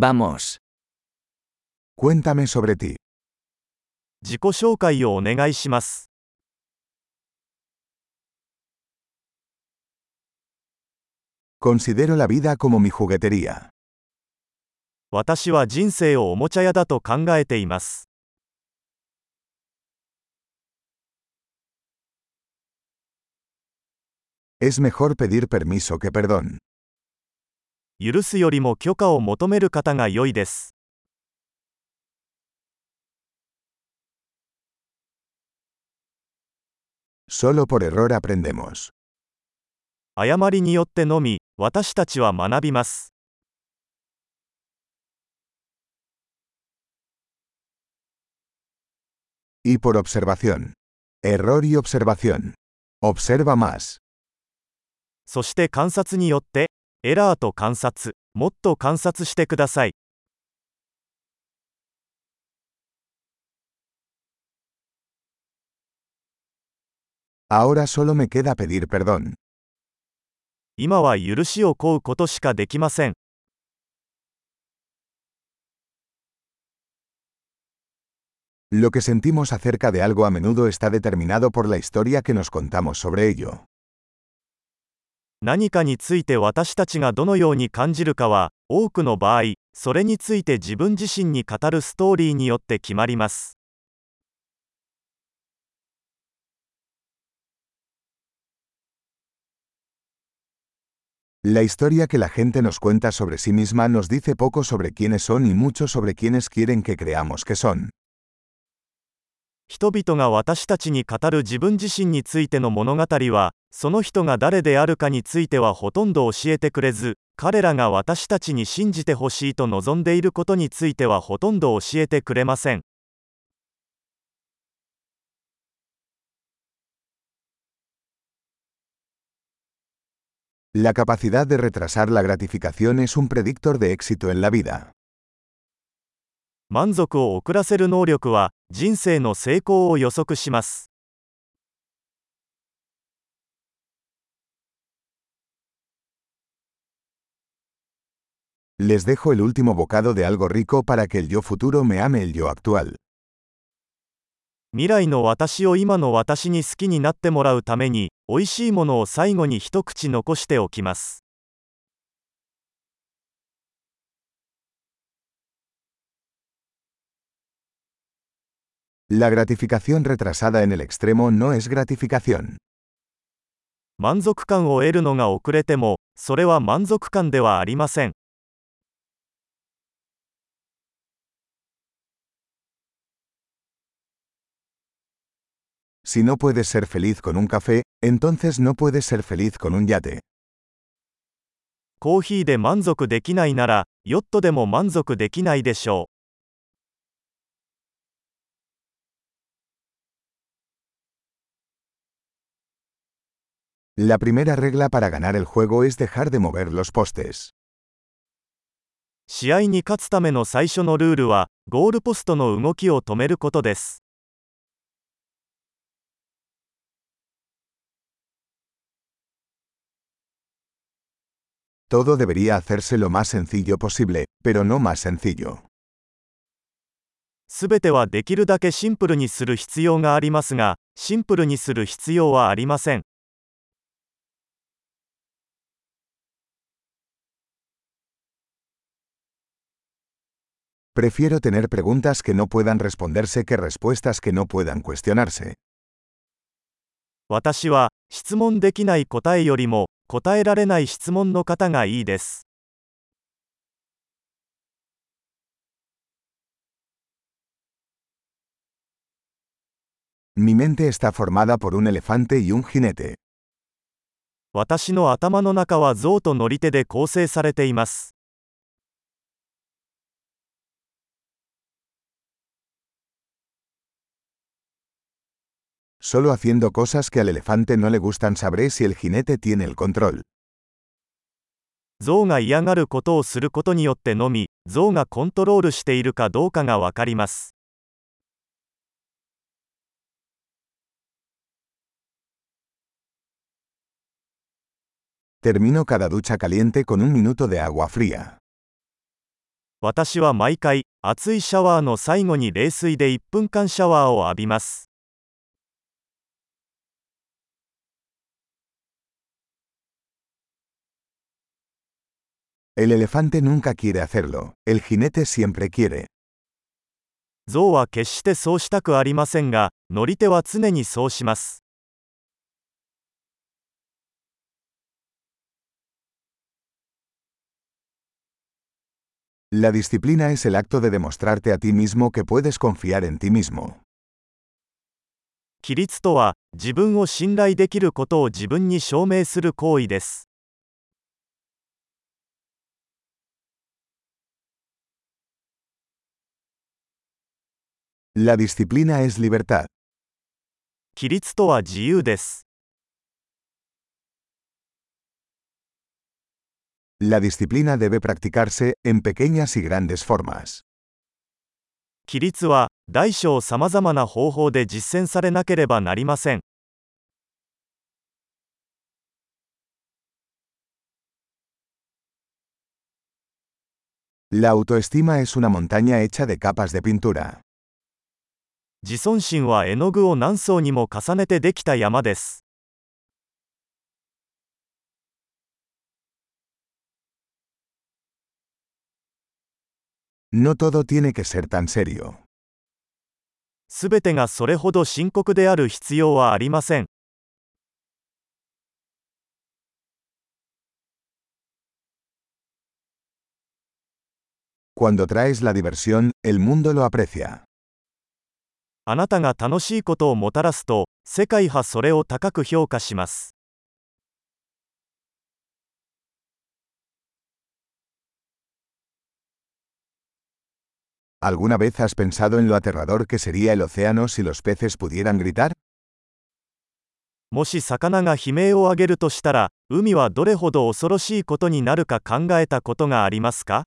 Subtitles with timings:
[0.00, 0.61] Vamos.
[1.97, 2.95] Cuéntame sobre ti.
[4.23, 6.09] 自己紹介をお願いします。
[11.59, 13.69] Considero la vida como mi juguetería.
[15.11, 18.07] 私は人生をおもちゃ屋だと考えています。
[24.61, 26.59] Es mejor pedir permiso que perdón.
[28.03, 30.73] 許すよりも許可を求める方が良いです。
[37.29, 38.89] Solo por error aprendemos.
[40.15, 43.13] 誤りによってのみ、私たちは学びます。
[49.63, 50.73] Y por observación.
[51.23, 52.55] Error y observación.
[53.03, 53.99] Observa más.
[55.27, 56.71] そして観察によって、
[57.03, 59.95] エラーと観察、もっと観察してください。
[70.77, 73.13] 今は許しを請うことしかできません。
[78.69, 82.99] Lo que sentimos acerca de algo a menudo está determinado por la historia que nos contamos
[82.99, 83.70] sobre ello.
[85.43, 93.57] 何かについて私たちがどのように感じるかは、多くの場合、それについて自分自身に語るストーリーによって決まります。
[101.43, 105.47] La historia que la gente nos cuenta sobre sí misma nos dice poco sobre quiénes son
[105.47, 107.89] y mucho sobre quiénes quieren que creamos que son.
[109.71, 122.81] 人々が私たちに語る自分自身についての物語は、その人が誰であるかについてはほとんど教えてくれず、彼らが私たちに信じてほしいと望んでいることについてはほとんど教えてくれません。
[130.73, 134.91] La capacidad de retrasar la gratificación es un predictor de éxito en la vida.
[136.73, 140.89] 満足を遅らせる能力は、人生の成功を予測します。
[148.79, 152.31] Les dejo el último bocado de algo rico para que el yo futuro me ame el
[152.31, 152.95] yo actual.
[154.71, 161.20] 未来の私を今の私に好きになってもらうために、美味しいものを最後に一口残しておきます。
[169.10, 172.56] La gratificación retrasada en el extremo no es gratificación.
[173.98, 178.12] 満足感を得るのが遅れても、それは満足感ではありません。
[186.04, 189.86] Si no puedes ser feliz con un café, entonces no puedes ser feliz con un
[189.86, 190.18] yate.
[192.00, 196.16] コーヒーで満足できないなら、ヨットでも満足できないでしょう。
[204.00, 207.54] La primera regla para ganar el juego es dejar de mover los postes.
[209.26, 214.02] 試合に勝つための最初のルールは、ゴールポストの動きを止めることです。
[221.88, 225.60] Todo debería hacerse lo más sencillo posible, pero no más sencillo.
[227.48, 233.02] すべてはできるだけシンプルにする必要がありますが、シンプルにする必要はありません。
[240.93, 245.53] Prefiero tener preguntas que no puedan responderse que respuestas que no puedan cuestionarse.
[247.29, 252.45] 私は、質問できない答えよりも、答えられない質問の方がいいです。
[260.35, 263.15] Mi mente está formada por un elefante y un jinete.
[264.51, 268.13] 私の頭の中は象と乗り手で構成されています。
[276.03, 278.33] Solo haciendo cosas que al elefante no le gustan
[280.09, 280.23] ル
[281.99, 287.53] ゾウが嫌がることをすることによってのみゾウがコントロールしているかどうかがわかります
[299.81, 304.90] 私は毎回熱いシャワーの最後に冷水で1分間シャワーを浴びます。
[312.76, 316.06] El elefante nunca quiere hacerlo, el jinete siempre quiere.
[317.48, 321.62] 象は決してそうしたくありませんが、乗り手は常にそうします。
[329.52, 333.30] La disciplina es el acto de demostrarte a ti mismo que puedes confiar en ti
[333.30, 333.80] mismo.
[335.62, 340.28] 規律とは、自分を信頼できることを自分に証明する行為です。
[348.18, 349.66] La disciplina es libertad.
[350.96, 352.46] 規律とは自由です。
[356.98, 360.62] La disciplina debe practicarse, en pequeñas y grandes formas.
[362.08, 366.40] 規律は、大小さまざまな方法で実践されなければなりません。
[374.30, 377.42] La autoestima es una montaña hecha de capas de pintura.
[378.83, 382.43] 自尊心は絵の具を何層にも重ねてできた山です。
[390.31, 392.15] No todo tiene que ser tan serio.
[393.67, 396.87] すべてがそれほど深刻である必要はありません。
[404.73, 407.43] Cuando traes la diversión, el mundo lo aprecia.
[408.83, 413.35] あなたが楽しいことをもたらすと、世界はそれを高く評価します。
[421.23, 425.51] ¿Alguna vez has pensado en lo aterrador que sería el océano si los peces pudieran gritar?
[427.29, 433.65] もし魚が悲鳴を上げるとしたら、海はどれほど恐ろしいことになるか考えたことがありますか